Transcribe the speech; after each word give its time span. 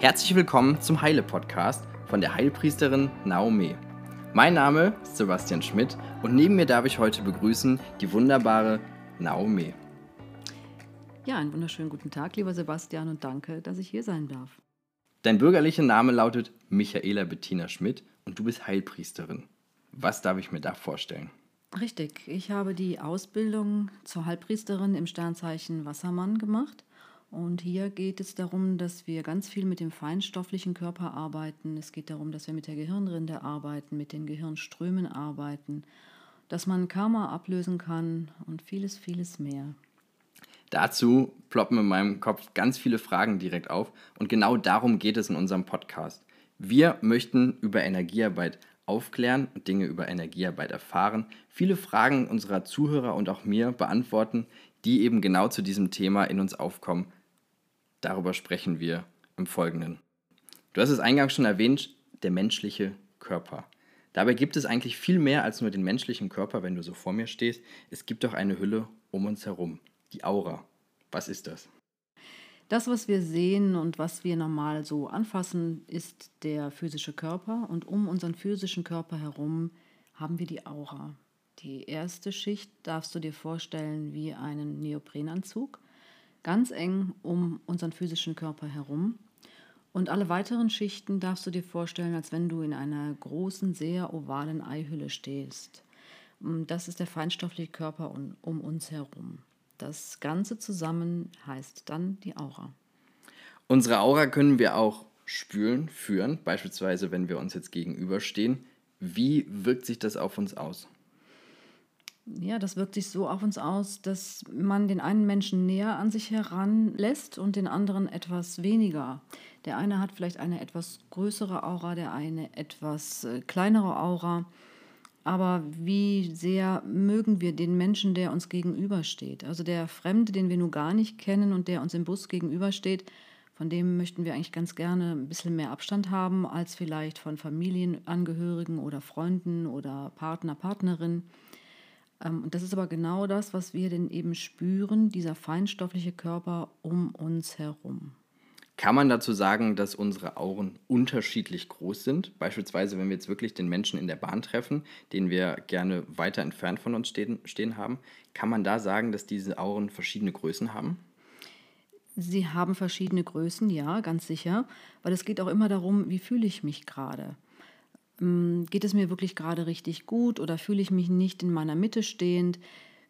Herzlich 0.00 0.34
willkommen 0.34 0.80
zum 0.80 1.02
Heile-Podcast 1.02 1.84
von 2.06 2.22
der 2.22 2.34
Heilpriesterin 2.34 3.10
Naomi. 3.26 3.76
Mein 4.32 4.54
Name 4.54 4.94
ist 5.02 5.18
Sebastian 5.18 5.60
Schmidt 5.60 5.94
und 6.22 6.34
neben 6.34 6.56
mir 6.56 6.64
darf 6.64 6.86
ich 6.86 6.98
heute 6.98 7.20
begrüßen 7.20 7.78
die 8.00 8.10
wunderbare 8.10 8.80
Naomi. 9.18 9.74
Ja, 11.26 11.36
einen 11.36 11.52
wunderschönen 11.52 11.90
guten 11.90 12.10
Tag, 12.10 12.36
lieber 12.36 12.54
Sebastian, 12.54 13.08
und 13.08 13.24
danke, 13.24 13.60
dass 13.60 13.76
ich 13.76 13.90
hier 13.90 14.02
sein 14.02 14.26
darf. 14.26 14.62
Dein 15.20 15.36
bürgerlicher 15.36 15.82
Name 15.82 16.12
lautet 16.12 16.50
Michaela 16.70 17.24
Bettina 17.24 17.68
Schmidt 17.68 18.02
und 18.24 18.38
du 18.38 18.44
bist 18.44 18.66
Heilpriesterin. 18.66 19.48
Was 19.92 20.22
darf 20.22 20.38
ich 20.38 20.50
mir 20.50 20.62
da 20.62 20.72
vorstellen? 20.72 21.28
Richtig, 21.78 22.26
ich 22.26 22.50
habe 22.50 22.72
die 22.72 23.00
Ausbildung 23.00 23.90
zur 24.04 24.24
Heilpriesterin 24.24 24.94
im 24.94 25.06
Sternzeichen 25.06 25.84
Wassermann 25.84 26.38
gemacht. 26.38 26.84
Und 27.30 27.60
hier 27.60 27.90
geht 27.90 28.20
es 28.20 28.34
darum, 28.34 28.76
dass 28.76 29.06
wir 29.06 29.22
ganz 29.22 29.48
viel 29.48 29.64
mit 29.64 29.78
dem 29.78 29.92
feinstofflichen 29.92 30.74
Körper 30.74 31.14
arbeiten. 31.14 31.76
Es 31.76 31.92
geht 31.92 32.10
darum, 32.10 32.32
dass 32.32 32.48
wir 32.48 32.54
mit 32.54 32.66
der 32.66 32.74
Gehirnrinde 32.74 33.42
arbeiten, 33.42 33.96
mit 33.96 34.12
den 34.12 34.26
Gehirnströmen 34.26 35.06
arbeiten, 35.06 35.84
dass 36.48 36.66
man 36.66 36.88
Karma 36.88 37.28
ablösen 37.28 37.78
kann 37.78 38.30
und 38.46 38.62
vieles, 38.62 38.98
vieles 38.98 39.38
mehr. 39.38 39.74
Dazu 40.70 41.32
ploppen 41.50 41.78
in 41.78 41.86
meinem 41.86 42.20
Kopf 42.20 42.52
ganz 42.54 42.78
viele 42.78 42.98
Fragen 42.98 43.38
direkt 43.38 43.70
auf 43.70 43.92
und 44.18 44.28
genau 44.28 44.56
darum 44.56 44.98
geht 44.98 45.16
es 45.16 45.30
in 45.30 45.36
unserem 45.36 45.64
Podcast. 45.64 46.24
Wir 46.58 46.98
möchten 47.00 47.58
über 47.60 47.82
Energiearbeit 47.82 48.58
aufklären 48.86 49.48
und 49.54 49.68
Dinge 49.68 49.86
über 49.86 50.08
Energiearbeit 50.08 50.72
erfahren, 50.72 51.26
viele 51.48 51.76
Fragen 51.76 52.26
unserer 52.26 52.64
Zuhörer 52.64 53.14
und 53.14 53.28
auch 53.28 53.44
mir 53.44 53.70
beantworten, 53.72 54.46
die 54.84 55.02
eben 55.02 55.20
genau 55.20 55.48
zu 55.48 55.62
diesem 55.62 55.90
Thema 55.90 56.24
in 56.24 56.40
uns 56.40 56.54
aufkommen. 56.54 57.12
Darüber 58.00 58.34
sprechen 58.34 58.80
wir 58.80 59.04
im 59.36 59.46
Folgenden. 59.46 60.00
Du 60.72 60.80
hast 60.80 60.90
es 60.90 61.00
eingangs 61.00 61.34
schon 61.34 61.44
erwähnt, 61.44 61.94
der 62.22 62.30
menschliche 62.30 62.92
Körper. 63.18 63.66
Dabei 64.12 64.34
gibt 64.34 64.56
es 64.56 64.66
eigentlich 64.66 64.96
viel 64.96 65.18
mehr 65.18 65.44
als 65.44 65.60
nur 65.60 65.70
den 65.70 65.82
menschlichen 65.82 66.28
Körper, 66.28 66.62
wenn 66.62 66.74
du 66.74 66.82
so 66.82 66.94
vor 66.94 67.12
mir 67.12 67.26
stehst. 67.26 67.62
Es 67.90 68.06
gibt 68.06 68.24
auch 68.24 68.34
eine 68.34 68.58
Hülle 68.58 68.88
um 69.10 69.26
uns 69.26 69.46
herum 69.46 69.80
die 70.12 70.24
Aura. 70.24 70.64
Was 71.12 71.28
ist 71.28 71.46
das? 71.46 71.68
Das, 72.68 72.86
was 72.86 73.08
wir 73.08 73.20
sehen 73.20 73.74
und 73.74 73.98
was 73.98 74.22
wir 74.22 74.36
normal 74.36 74.84
so 74.84 75.08
anfassen, 75.08 75.84
ist 75.88 76.30
der 76.42 76.70
physische 76.70 77.12
Körper. 77.12 77.68
Und 77.68 77.86
um 77.86 78.08
unseren 78.08 78.34
physischen 78.34 78.84
Körper 78.84 79.18
herum 79.18 79.72
haben 80.14 80.38
wir 80.38 80.46
die 80.46 80.66
Aura. 80.66 81.16
Die 81.60 81.84
erste 81.84 82.32
Schicht 82.32 82.70
darfst 82.84 83.14
du 83.14 83.18
dir 83.18 83.32
vorstellen 83.32 84.12
wie 84.12 84.34
einen 84.34 84.80
Neoprenanzug, 84.80 85.80
ganz 86.42 86.70
eng 86.70 87.14
um 87.22 87.60
unseren 87.66 87.92
physischen 87.92 88.34
Körper 88.34 88.66
herum. 88.66 89.18
Und 89.92 90.08
alle 90.08 90.28
weiteren 90.28 90.70
Schichten 90.70 91.18
darfst 91.18 91.46
du 91.46 91.50
dir 91.50 91.64
vorstellen, 91.64 92.14
als 92.14 92.30
wenn 92.30 92.48
du 92.48 92.62
in 92.62 92.72
einer 92.72 93.12
großen, 93.18 93.74
sehr 93.74 94.14
ovalen 94.14 94.62
Eihülle 94.62 95.10
stehst. 95.10 95.82
Das 96.40 96.88
ist 96.88 97.00
der 97.00 97.06
feinstoffliche 97.06 97.70
Körper 97.70 98.14
um 98.40 98.60
uns 98.60 98.90
herum. 98.90 99.38
Das 99.78 100.20
Ganze 100.20 100.58
zusammen 100.58 101.30
heißt 101.46 101.88
dann 101.88 102.18
die 102.20 102.36
Aura. 102.36 102.72
Unsere 103.66 104.00
Aura 104.00 104.26
können 104.26 104.58
wir 104.58 104.76
auch 104.76 105.06
spüren, 105.24 105.88
führen, 105.88 106.38
beispielsweise 106.44 107.10
wenn 107.10 107.28
wir 107.28 107.38
uns 107.38 107.54
jetzt 107.54 107.72
gegenüberstehen. 107.72 108.64
Wie 109.00 109.46
wirkt 109.48 109.86
sich 109.86 109.98
das 109.98 110.16
auf 110.16 110.38
uns 110.38 110.56
aus? 110.56 110.88
Ja, 112.38 112.58
das 112.58 112.76
wirkt 112.76 112.94
sich 112.94 113.08
so 113.08 113.28
auf 113.28 113.42
uns 113.42 113.58
aus, 113.58 114.02
dass 114.02 114.44
man 114.52 114.86
den 114.86 115.00
einen 115.00 115.26
Menschen 115.26 115.66
näher 115.66 115.98
an 115.98 116.10
sich 116.10 116.30
heranlässt 116.30 117.38
und 117.38 117.56
den 117.56 117.66
anderen 117.66 118.08
etwas 118.08 118.62
weniger. 118.62 119.20
Der 119.64 119.76
eine 119.76 119.98
hat 119.98 120.12
vielleicht 120.12 120.38
eine 120.38 120.60
etwas 120.60 121.00
größere 121.10 121.64
Aura, 121.64 121.94
der 121.94 122.12
eine 122.12 122.56
etwas 122.56 123.24
äh, 123.24 123.40
kleinere 123.40 123.98
Aura. 123.98 124.46
Aber 125.24 125.64
wie 125.70 126.30
sehr 126.34 126.82
mögen 126.86 127.40
wir 127.40 127.54
den 127.54 127.76
Menschen, 127.76 128.14
der 128.14 128.32
uns 128.32 128.48
gegenübersteht? 128.48 129.44
Also 129.44 129.64
der 129.64 129.86
Fremde, 129.86 130.32
den 130.32 130.48
wir 130.48 130.56
nun 130.56 130.70
gar 130.70 130.94
nicht 130.94 131.18
kennen 131.18 131.52
und 131.52 131.68
der 131.68 131.82
uns 131.82 131.94
im 131.94 132.04
Bus 132.04 132.28
gegenübersteht, 132.28 133.04
von 133.54 133.68
dem 133.68 133.98
möchten 133.98 134.24
wir 134.24 134.32
eigentlich 134.32 134.52
ganz 134.52 134.74
gerne 134.74 135.12
ein 135.12 135.28
bisschen 135.28 135.54
mehr 135.54 135.70
Abstand 135.70 136.10
haben 136.10 136.46
als 136.46 136.74
vielleicht 136.74 137.18
von 137.18 137.36
Familienangehörigen 137.36 138.78
oder 138.78 139.02
Freunden 139.02 139.66
oder 139.66 140.12
Partner, 140.16 140.54
Partnerin. 140.54 141.24
Ähm, 142.24 142.44
und 142.44 142.54
das 142.54 142.62
ist 142.62 142.72
aber 142.72 142.86
genau 142.86 143.26
das, 143.26 143.54
was 143.54 143.74
wir 143.74 143.90
denn 143.90 144.10
eben 144.10 144.34
spüren, 144.34 145.10
dieser 145.10 145.34
feinstoffliche 145.34 146.12
Körper 146.12 146.70
um 146.82 147.14
uns 147.14 147.58
herum. 147.58 148.12
Kann 148.76 148.94
man 148.94 149.10
dazu 149.10 149.34
sagen, 149.34 149.76
dass 149.76 149.94
unsere 149.94 150.38
Auren 150.38 150.78
unterschiedlich 150.88 151.68
groß 151.68 152.02
sind? 152.02 152.38
Beispielsweise, 152.38 152.96
wenn 152.96 153.10
wir 153.10 153.16
jetzt 153.16 153.28
wirklich 153.28 153.52
den 153.52 153.68
Menschen 153.68 153.98
in 153.98 154.06
der 154.06 154.16
Bahn 154.16 154.40
treffen, 154.40 154.84
den 155.12 155.28
wir 155.28 155.56
gerne 155.66 156.04
weiter 156.08 156.40
entfernt 156.40 156.80
von 156.80 156.94
uns 156.94 157.08
stehen, 157.08 157.40
stehen 157.44 157.76
haben, 157.76 157.98
kann 158.32 158.48
man 158.48 158.64
da 158.64 158.78
sagen, 158.78 159.12
dass 159.12 159.26
diese 159.26 159.58
Auren 159.58 159.90
verschiedene 159.90 160.32
Größen 160.32 160.72
haben? 160.72 160.98
Sie 162.16 162.46
haben 162.46 162.74
verschiedene 162.74 163.22
Größen, 163.22 163.68
ja, 163.68 164.00
ganz 164.00 164.26
sicher, 164.26 164.66
weil 165.02 165.12
es 165.12 165.26
geht 165.26 165.42
auch 165.42 165.48
immer 165.48 165.68
darum, 165.68 166.08
wie 166.08 166.18
fühle 166.18 166.46
ich 166.46 166.62
mich 166.62 166.86
gerade. 166.86 167.36
Ähm, 168.20 168.66
geht 168.70 168.84
es 168.84 168.94
mir 168.94 169.10
wirklich 169.10 169.34
gerade 169.34 169.66
richtig 169.66 170.06
gut 170.06 170.40
oder 170.40 170.58
fühle 170.58 170.82
ich 170.82 170.90
mich 170.90 171.08
nicht 171.08 171.42
in 171.42 171.52
meiner 171.52 171.74
Mitte 171.74 172.02
stehend? 172.02 172.58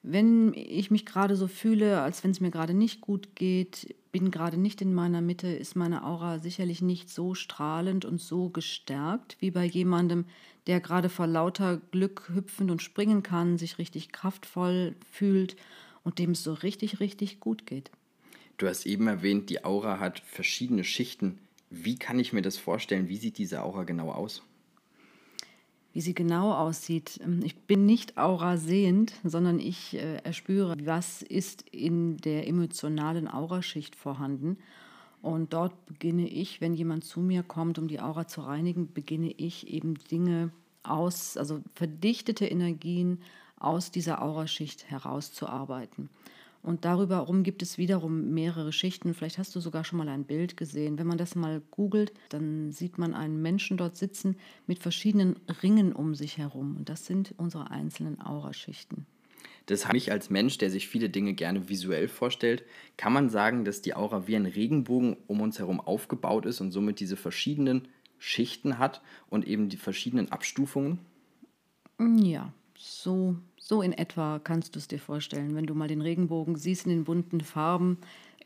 Wenn 0.02 0.54
ich 0.54 0.90
mich 0.90 1.04
gerade 1.04 1.36
so 1.36 1.46
fühle, 1.46 2.00
als 2.00 2.24
wenn 2.24 2.30
es 2.30 2.40
mir 2.40 2.50
gerade 2.50 2.72
nicht 2.72 3.02
gut 3.02 3.36
geht, 3.36 3.94
bin 4.12 4.30
gerade 4.30 4.56
nicht 4.56 4.80
in 4.80 4.94
meiner 4.94 5.20
Mitte, 5.20 5.48
ist 5.48 5.76
meine 5.76 6.04
Aura 6.04 6.38
sicherlich 6.38 6.80
nicht 6.80 7.10
so 7.10 7.34
strahlend 7.34 8.04
und 8.04 8.20
so 8.20 8.48
gestärkt 8.48 9.36
wie 9.40 9.50
bei 9.50 9.64
jemandem, 9.64 10.24
der 10.66 10.80
gerade 10.80 11.10
vor 11.10 11.26
lauter 11.26 11.80
Glück 11.90 12.30
hüpfen 12.34 12.70
und 12.70 12.82
springen 12.82 13.22
kann, 13.22 13.58
sich 13.58 13.78
richtig 13.78 14.10
kraftvoll 14.10 14.94
fühlt 15.10 15.56
und 16.02 16.18
dem 16.18 16.30
es 16.30 16.42
so 16.42 16.54
richtig, 16.54 17.00
richtig 17.00 17.40
gut 17.40 17.66
geht. 17.66 17.90
Du 18.56 18.66
hast 18.66 18.86
eben 18.86 19.06
erwähnt, 19.06 19.50
die 19.50 19.64
Aura 19.64 20.00
hat 20.00 20.20
verschiedene 20.20 20.84
Schichten. 20.84 21.38
Wie 21.70 21.96
kann 21.96 22.18
ich 22.18 22.32
mir 22.32 22.42
das 22.42 22.56
vorstellen? 22.56 23.08
Wie 23.08 23.16
sieht 23.16 23.38
diese 23.38 23.62
Aura 23.62 23.84
genau 23.84 24.10
aus? 24.10 24.42
Wie 25.92 26.00
sie 26.00 26.14
genau 26.14 26.52
aussieht. 26.52 27.20
Ähm, 27.22 27.40
ich 27.44 27.56
bin 27.56 27.86
nicht 27.86 28.18
aura 28.18 28.56
sehend, 28.56 29.12
sondern 29.24 29.58
ich 29.58 29.94
äh, 29.94 30.16
erspüre, 30.16 30.76
was 30.84 31.22
ist 31.22 31.64
in 31.70 32.16
der 32.18 32.46
emotionalen 32.46 33.28
Auraschicht 33.28 33.96
vorhanden. 33.96 34.58
Und 35.22 35.52
dort 35.52 35.86
beginne 35.86 36.28
ich, 36.28 36.60
wenn 36.60 36.74
jemand 36.74 37.04
zu 37.04 37.20
mir 37.20 37.42
kommt, 37.42 37.78
um 37.78 37.88
die 37.88 38.00
Aura 38.00 38.26
zu 38.26 38.40
reinigen, 38.40 38.92
beginne 38.92 39.30
ich 39.36 39.68
eben 39.68 39.94
Dinge 40.10 40.50
aus, 40.82 41.36
also 41.36 41.60
verdichtete 41.74 42.46
Energien 42.46 43.18
aus 43.58 43.90
dieser 43.90 44.22
Auraschicht 44.22 44.90
herauszuarbeiten. 44.90 46.08
Und 46.62 46.84
darüber 46.84 47.16
herum 47.16 47.42
gibt 47.42 47.62
es 47.62 47.78
wiederum 47.78 48.32
mehrere 48.32 48.72
Schichten. 48.72 49.14
Vielleicht 49.14 49.38
hast 49.38 49.54
du 49.56 49.60
sogar 49.60 49.84
schon 49.84 49.98
mal 49.98 50.08
ein 50.08 50.24
Bild 50.24 50.56
gesehen. 50.56 50.98
Wenn 50.98 51.06
man 51.06 51.18
das 51.18 51.34
mal 51.34 51.62
googelt, 51.70 52.12
dann 52.28 52.70
sieht 52.70 52.98
man 52.98 53.14
einen 53.14 53.40
Menschen 53.40 53.76
dort 53.76 53.96
sitzen 53.96 54.36
mit 54.66 54.78
verschiedenen 54.78 55.36
Ringen 55.62 55.92
um 55.92 56.14
sich 56.14 56.36
herum. 56.36 56.76
Und 56.76 56.88
das 56.88 57.06
sind 57.06 57.34
unsere 57.38 57.70
einzelnen 57.70 58.20
Auraschichten. 58.20 59.06
Das 59.66 59.86
habe 59.86 59.96
ich 59.96 60.10
als 60.10 60.30
Mensch, 60.30 60.58
der 60.58 60.70
sich 60.70 60.88
viele 60.88 61.08
Dinge 61.08 61.32
gerne 61.34 61.68
visuell 61.68 62.08
vorstellt, 62.08 62.64
kann 62.96 63.12
man 63.12 63.30
sagen, 63.30 63.64
dass 63.64 63.82
die 63.82 63.94
Aura 63.94 64.26
wie 64.26 64.36
ein 64.36 64.46
Regenbogen 64.46 65.16
um 65.28 65.40
uns 65.40 65.58
herum 65.58 65.80
aufgebaut 65.80 66.44
ist 66.44 66.60
und 66.60 66.72
somit 66.72 67.00
diese 67.00 67.16
verschiedenen 67.16 67.88
Schichten 68.18 68.78
hat 68.78 69.00
und 69.28 69.46
eben 69.46 69.68
die 69.68 69.76
verschiedenen 69.76 70.30
Abstufungen? 70.32 70.98
Ja, 71.98 72.52
so 72.76 73.36
so 73.70 73.82
in 73.82 73.92
etwa 73.92 74.40
kannst 74.40 74.74
du 74.74 74.80
es 74.80 74.88
dir 74.88 74.98
vorstellen. 74.98 75.54
Wenn 75.54 75.64
du 75.64 75.76
mal 75.76 75.86
den 75.86 76.00
Regenbogen 76.02 76.56
siehst 76.56 76.86
in 76.86 76.90
den 76.90 77.04
bunten 77.04 77.40
Farben, 77.40 77.98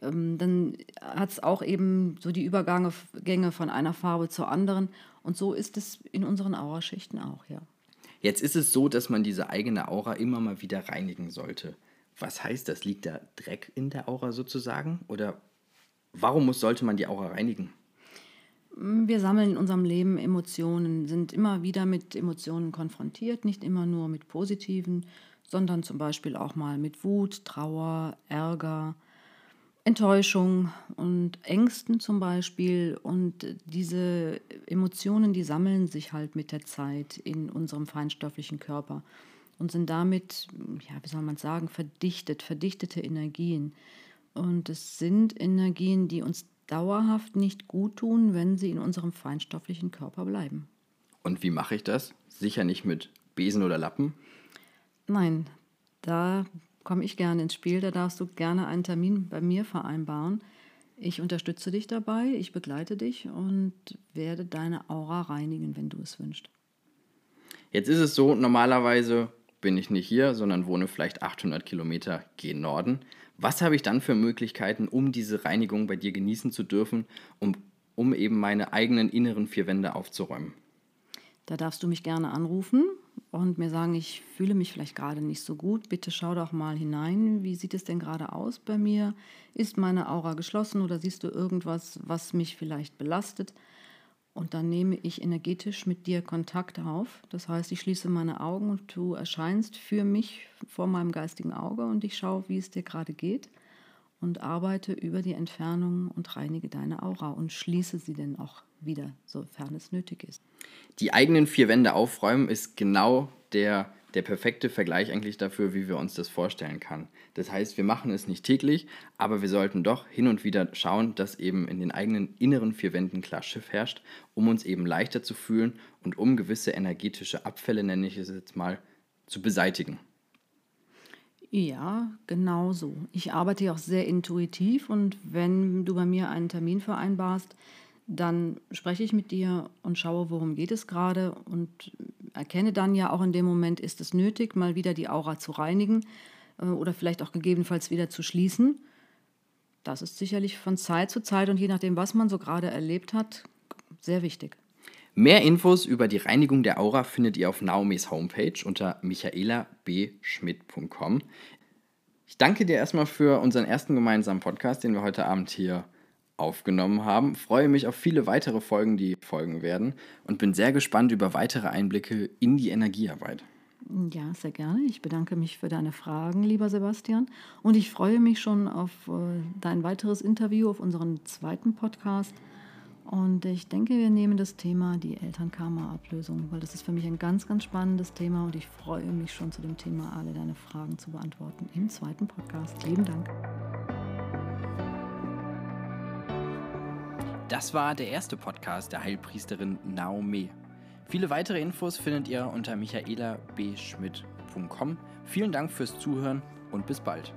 ähm, 0.03 0.37
dann 0.37 0.77
hat 1.01 1.31
es 1.31 1.43
auch 1.43 1.63
eben 1.63 2.17
so 2.21 2.31
die 2.31 2.45
Übergänge 2.45 3.51
von 3.51 3.71
einer 3.71 3.95
Farbe 3.95 4.29
zur 4.29 4.49
anderen. 4.49 4.91
Und 5.23 5.39
so 5.39 5.55
ist 5.55 5.79
es 5.79 5.99
in 6.13 6.25
unseren 6.25 6.55
Auraschichten 6.55 7.19
auch, 7.19 7.47
ja. 7.49 7.63
Jetzt 8.21 8.43
ist 8.43 8.55
es 8.55 8.71
so, 8.71 8.91
dass 8.91 9.09
man 9.09 9.25
diese 9.25 9.49
eigene 9.49 9.89
Aura 9.89 10.13
immer 10.13 10.41
mal 10.41 10.61
wieder 10.61 10.91
reinigen 10.91 11.31
sollte. 11.31 11.75
Was 12.19 12.45
heißt 12.45 12.69
das? 12.69 12.85
Liegt 12.85 13.07
da 13.07 13.21
Dreck 13.37 13.73
in 13.75 13.89
der 13.89 14.11
Aura 14.11 14.31
sozusagen? 14.31 15.01
Oder 15.09 15.41
warum 16.13 16.45
muss, 16.45 16.61
sollte 16.61 16.85
man 16.85 16.99
die 16.99 17.07
Aura 17.07 17.29
reinigen? 17.29 17.73
Wir 18.77 19.21
sammeln 19.21 19.53
in 19.53 19.57
unserem 19.57 19.85
Leben 19.85 20.19
Emotionen, 20.19 21.07
sind 21.07 21.33
immer 21.33 21.63
wieder 21.63 21.87
mit 21.87 22.17
Emotionen 22.17 22.73
konfrontiert, 22.73 23.45
nicht 23.45 23.63
immer 23.63 23.87
nur 23.87 24.09
mit 24.09 24.27
positiven, 24.27 25.07
sondern 25.49 25.83
zum 25.83 25.99
Beispiel 25.99 26.37
auch 26.37 26.57
mal 26.57 26.79
mit 26.79 27.05
Wut, 27.05 27.45
Trauer, 27.45 28.17
Ärger, 28.29 28.97
Enttäuschung 29.85 30.71
und 30.97 31.39
Ängsten 31.43 32.01
zum 32.01 32.19
Beispiel. 32.19 32.99
Und 33.03 33.57
diese 33.67 34.41
Emotionen, 34.67 35.33
die 35.33 35.45
sammeln 35.45 35.87
sich 35.87 36.13
halt 36.13 36.35
mit 36.35 36.51
der 36.51 36.65
Zeit 36.65 37.19
in 37.19 37.51
unserem 37.51 37.87
feinstofflichen 37.87 38.59
Körper 38.59 39.03
und 39.59 39.71
sind 39.71 39.89
damit, 39.89 40.49
ja, 40.89 40.97
wie 41.03 41.09
soll 41.09 41.23
man 41.23 41.37
sagen, 41.37 41.69
verdichtet, 41.69 42.43
verdichtete 42.43 43.01
Energien. 43.01 43.73
Und 44.33 44.69
es 44.69 44.99
sind 44.99 45.41
Energien, 45.41 46.09
die 46.09 46.23
uns 46.23 46.47
dauerhaft 46.67 47.37
nicht 47.37 47.69
gut 47.69 47.97
tun, 47.97 48.35
wenn 48.35 48.57
sie 48.57 48.71
in 48.71 48.79
unserem 48.79 49.13
feinstofflichen 49.13 49.91
Körper 49.91 50.25
bleiben. 50.25 50.69
Und 51.23 51.43
wie 51.43 51.51
mache 51.51 51.75
ich 51.75 51.85
das? 51.85 52.15
Sicher 52.29 52.65
nicht 52.65 52.85
mit 52.85 53.11
Besen 53.35 53.63
oder 53.63 53.79
Lappen? 53.79 54.15
Nein, 55.07 55.47
da 56.03 56.45
komme 56.83 57.05
ich 57.05 57.17
gerne 57.17 57.43
ins 57.43 57.55
Spiel. 57.55 57.81
Da 57.81 57.91
darfst 57.91 58.21
du 58.21 58.27
gerne 58.27 58.67
einen 58.67 58.85
Termin 58.85 59.29
bei 59.29 59.41
mir 59.41 59.65
vereinbaren. 59.65 60.43
Ich 60.97 61.21
unterstütze 61.21 61.71
dich 61.71 61.87
dabei, 61.87 62.27
ich 62.27 62.53
begleite 62.53 62.97
dich 62.97 63.27
und 63.27 63.73
werde 64.13 64.45
deine 64.45 64.89
Aura 64.89 65.23
reinigen, 65.23 65.77
wenn 65.77 65.89
du 65.89 65.99
es 66.01 66.21
wünschst. 66.21 66.49
Jetzt 67.73 67.89
ist 67.89 67.99
es 67.99 68.15
so, 68.15 68.37
normalerweise 68.37 69.33
bin 69.65 69.79
ich 69.79 69.89
nicht 69.89 70.07
hier, 70.07 70.35
sondern 70.35 70.67
wohne 70.67 70.87
vielleicht 70.87 71.23
800 71.23 71.65
Kilometer 71.65 72.23
gen 72.37 72.61
Norden. 72.61 73.01
Was 73.39 73.63
habe 73.63 73.75
ich 73.75 73.81
dann 73.81 74.03
für 74.03 74.15
Möglichkeiten, 74.15 74.87
um 74.87 75.11
diese 75.11 75.47
Reinigung 75.47 75.87
bei 75.87 75.97
dir 75.97 76.13
genießen 76.13 76.53
zu 76.53 76.63
dürfen, 76.63 77.07
um, 77.41 77.57
um 77.95 78.13
eben 78.13 78.39
meine 78.39 78.75
eigenen 78.75 79.09
inneren 79.09 79.47
vier 79.47 79.67
Wände 79.67 79.97
aufzuräumen? 79.97 80.53
Da 81.47 81.57
darfst 81.57 81.83
du 81.83 81.89
mich 81.89 82.03
gerne 82.03 82.31
anrufen 82.31 82.85
und 83.31 83.57
mir 83.57 83.71
sagen, 83.71 83.95
ich 83.95 84.23
fühle 84.37 84.55
mich 84.55 84.71
vielleicht 84.71 84.95
gerade 84.95 85.23
nicht 85.23 85.41
so 85.41 85.57
gut. 85.57 85.89
Bitte 85.89 86.11
schau 86.11 86.35
doch 86.35 86.53
mal 86.53 86.77
hinein. 86.77 87.43
Wie 87.43 87.55
sieht 87.55 87.73
es 87.73 87.85
denn 87.85 87.99
gerade 87.99 88.33
aus 88.33 88.59
bei 88.59 88.77
mir? 88.77 89.15
Ist 89.55 89.79
meine 89.79 90.11
Aura 90.11 90.35
geschlossen 90.35 90.83
oder 90.83 90.99
siehst 90.99 91.25
du 91.25 91.29
irgendwas, 91.29 91.99
was 92.03 92.35
mich 92.35 92.57
vielleicht 92.57 92.99
belastet? 92.99 93.55
Und 94.35 94.53
dann 94.53 94.69
nehme 94.69 94.97
ich 94.97 95.23
energetisch 95.23 95.87
mit 95.87 96.09
dir 96.09 96.21
Kontakt 96.21 96.81
auf. 96.81 97.23
Das 97.29 97.49
heißt, 97.49 97.71
ich 97.71 97.81
schließe 97.81 98.09
meine 98.09 98.41
Augen 98.41 98.69
und 98.69 98.95
du 98.95 99.15
erscheinst 99.15 99.77
für 99.77 100.03
mich 100.03 100.49
vor 100.69 100.89
meinem 100.89 101.13
geistigen 101.13 101.53
Auge 101.53 101.87
und 101.87 102.03
ich 102.03 102.19
schaue, 102.19 102.45
wie 102.49 102.59
es 102.59 102.69
dir 102.71 102.83
gerade 102.83 103.13
geht 103.13 103.49
und 104.21 104.41
arbeite 104.41 104.93
über 104.93 105.23
die 105.23 105.35
Entfernung 105.35 106.11
und 106.17 106.37
reinige 106.37 106.69
deine 106.69 107.03
Aura 107.03 107.31
und 107.31 107.53
schließe 107.53 107.99
sie 107.99 108.15
dann 108.15 108.37
auch 108.37 108.63
wieder, 108.81 109.13
sofern 109.25 109.75
es 109.77 109.93
nötig 109.93 110.25
ist. 110.25 110.43
Die 110.99 111.13
eigenen 111.13 111.47
vier 111.47 111.69
Wände 111.69 111.93
aufräumen 111.93 112.49
ist 112.49 112.77
genau 112.77 113.31
der, 113.53 113.93
der 114.15 114.23
perfekte 114.23 114.69
Vergleich 114.69 115.13
eigentlich 115.13 115.37
dafür, 115.37 115.75
wie 115.75 115.89
wir 115.89 115.97
uns 115.97 116.15
das 116.15 116.29
vorstellen 116.29 116.81
kann. 116.81 117.09
Das 117.35 117.51
heißt, 117.51 117.77
wir 117.77 117.85
machen 117.85 118.13
es 118.13 118.29
nicht 118.29 118.45
täglich, 118.45 118.87
aber 119.19 119.43
wir 119.43 119.49
sollten 119.49 119.83
doch 119.83 120.07
hin 120.09 120.29
und 120.29 120.45
wieder 120.45 120.69
schauen, 120.73 121.15
dass 121.17 121.35
eben 121.35 121.67
in 121.69 121.81
den 121.81 121.91
eigenen 121.91 122.35
inneren 122.39 122.73
vier 122.73 122.93
Wänden 122.93 123.21
klar 123.21 123.43
Schiff 123.43 123.73
herrscht, 123.73 124.03
um 124.35 124.49
uns 124.49 124.65
eben 124.65 124.87
leichter 124.87 125.23
zu 125.23 125.35
fühlen 125.35 125.75
und 126.05 126.17
um 126.17 126.37
gewisse 126.37 126.71
energetische 126.71 127.45
Abfälle, 127.45 127.83
nenne 127.83 128.07
ich 128.07 128.17
es 128.17 128.29
jetzt 128.29 128.57
mal, 128.57 128.79
zu 129.27 129.43
beseitigen. 129.43 129.99
Ja, 131.51 132.11
genau 132.27 132.73
so. 132.73 132.97
Ich 133.13 133.33
arbeite 133.33 133.65
ja 133.65 133.73
auch 133.73 133.79
sehr 133.79 134.07
intuitiv 134.07 134.91
und 134.91 135.17
wenn 135.23 135.85
du 135.85 135.95
bei 135.95 136.05
mir 136.05 136.29
einen 136.29 136.49
Termin 136.49 136.81
vereinbarst, 136.81 137.55
dann 138.07 138.61
spreche 138.71 139.03
ich 139.03 139.13
mit 139.13 139.31
dir 139.31 139.71
und 139.83 139.99
schaue, 139.99 140.31
worum 140.31 140.57
geht 140.57 140.73
es 140.73 140.87
gerade 140.87 141.35
und 141.47 141.93
erkenne 142.35 142.73
dann 142.73 142.95
ja 142.95 143.11
auch 143.11 143.23
in 143.23 143.33
dem 143.33 143.47
Moment, 143.47 143.81
ist 143.81 144.01
es 144.01 144.13
nötig, 144.13 144.57
mal 144.57 144.75
wieder 144.75 144.95
die 144.95 145.09
Aura 145.09 145.39
zu 145.39 145.53
reinigen 145.53 146.05
äh, 146.61 146.67
oder 146.67 146.93
vielleicht 146.93 147.23
auch 147.23 147.33
gegebenenfalls 147.33 147.91
wieder 147.91 148.11
zu 148.11 148.23
schließen. 148.23 148.81
Das 149.85 150.03
ist 150.03 150.19
sicherlich 150.19 150.59
von 150.59 150.77
Zeit 150.77 151.11
zu 151.11 151.23
Zeit 151.23 151.49
und 151.49 151.59
je 151.59 151.69
nachdem, 151.69 151.97
was 151.97 152.13
man 152.15 152.29
so 152.29 152.39
gerade 152.39 152.71
erlebt 152.71 153.15
hat, 153.15 153.45
sehr 154.01 154.23
wichtig. 154.23 154.57
Mehr 155.15 155.43
Infos 155.43 155.87
über 155.87 156.09
die 156.09 156.17
Reinigung 156.17 156.65
der 156.65 156.81
Aura 156.81 157.05
findet 157.05 157.37
ihr 157.37 157.49
auf 157.49 157.63
Naomis 157.63 158.11
Homepage 158.11 158.65
unter 158.65 158.99
michaelabschmidt.com. 159.03 161.23
Ich 162.27 162.37
danke 162.37 162.67
dir 162.67 162.75
erstmal 162.75 163.07
für 163.07 163.41
unseren 163.41 163.65
ersten 163.65 163.95
gemeinsamen 163.95 164.41
Podcast, 164.41 164.83
den 164.83 164.93
wir 164.93 165.03
heute 165.03 165.27
Abend 165.27 165.51
hier 165.51 165.85
aufgenommen 166.37 167.05
haben. 167.05 167.37
Freue 167.37 167.69
mich 167.69 167.87
auf 167.87 167.95
viele 167.95 168.27
weitere 168.27 168.61
Folgen, 168.61 168.97
die 168.97 169.17
folgen 169.21 169.63
werden 169.63 169.95
und 170.25 170.39
bin 170.39 170.55
sehr 170.55 170.73
gespannt 170.73 171.13
über 171.13 171.35
weitere 171.35 171.69
Einblicke 171.69 172.31
in 172.41 172.57
die 172.57 172.71
Energiearbeit. 172.71 173.45
Ja, 174.13 174.33
sehr 174.35 174.51
gerne. 174.51 174.81
Ich 174.83 175.03
bedanke 175.03 175.37
mich 175.37 175.59
für 175.59 175.69
deine 175.69 175.93
Fragen, 175.93 176.43
lieber 176.43 176.71
Sebastian. 176.71 177.27
Und 177.63 177.77
ich 177.77 177.91
freue 177.91 178.19
mich 178.19 178.41
schon 178.41 178.67
auf 178.67 178.91
äh, 179.09 179.43
dein 179.61 179.83
weiteres 179.83 180.23
Interview, 180.23 180.71
auf 180.71 180.81
unseren 180.81 181.21
zweiten 181.27 181.75
Podcast. 181.75 182.35
Und 183.05 183.45
ich 183.45 183.69
denke, 183.69 183.95
wir 183.95 184.09
nehmen 184.09 184.39
das 184.39 184.57
Thema 184.57 184.97
die 184.97 185.19
Elternkarma-Ablösung, 185.19 186.49
weil 186.51 186.61
das 186.61 186.75
ist 186.75 186.83
für 186.83 186.93
mich 186.93 187.07
ein 187.07 187.19
ganz, 187.19 187.47
ganz 187.47 187.65
spannendes 187.65 188.15
Thema 188.15 188.45
und 188.45 188.57
ich 188.57 188.67
freue 188.67 189.05
mich 189.05 189.33
schon 189.33 189.53
zu 189.53 189.61
dem 189.61 189.77
Thema, 189.77 190.17
alle 190.19 190.33
deine 190.33 190.55
Fragen 190.55 190.97
zu 190.97 191.11
beantworten 191.11 191.69
im 191.75 191.91
zweiten 191.91 192.27
Podcast. 192.27 192.83
Lieben 192.87 193.05
Dank. 193.05 193.29
Das 197.55 197.73
war 197.73 197.95
der 197.95 198.09
erste 198.09 198.37
Podcast 198.37 198.91
der 198.91 199.05
Heilpriesterin 199.05 199.79
Naomi. 199.85 200.51
Viele 201.07 201.31
weitere 201.31 201.61
Infos 201.61 201.97
findet 201.97 202.27
ihr 202.27 202.51
unter 202.53 202.75
michaelabschmidt.com. 202.75 204.99
Vielen 205.25 205.53
Dank 205.53 205.71
fürs 205.71 205.97
Zuhören 206.01 206.43
und 206.73 206.85
bis 206.85 206.99
bald. 206.99 207.33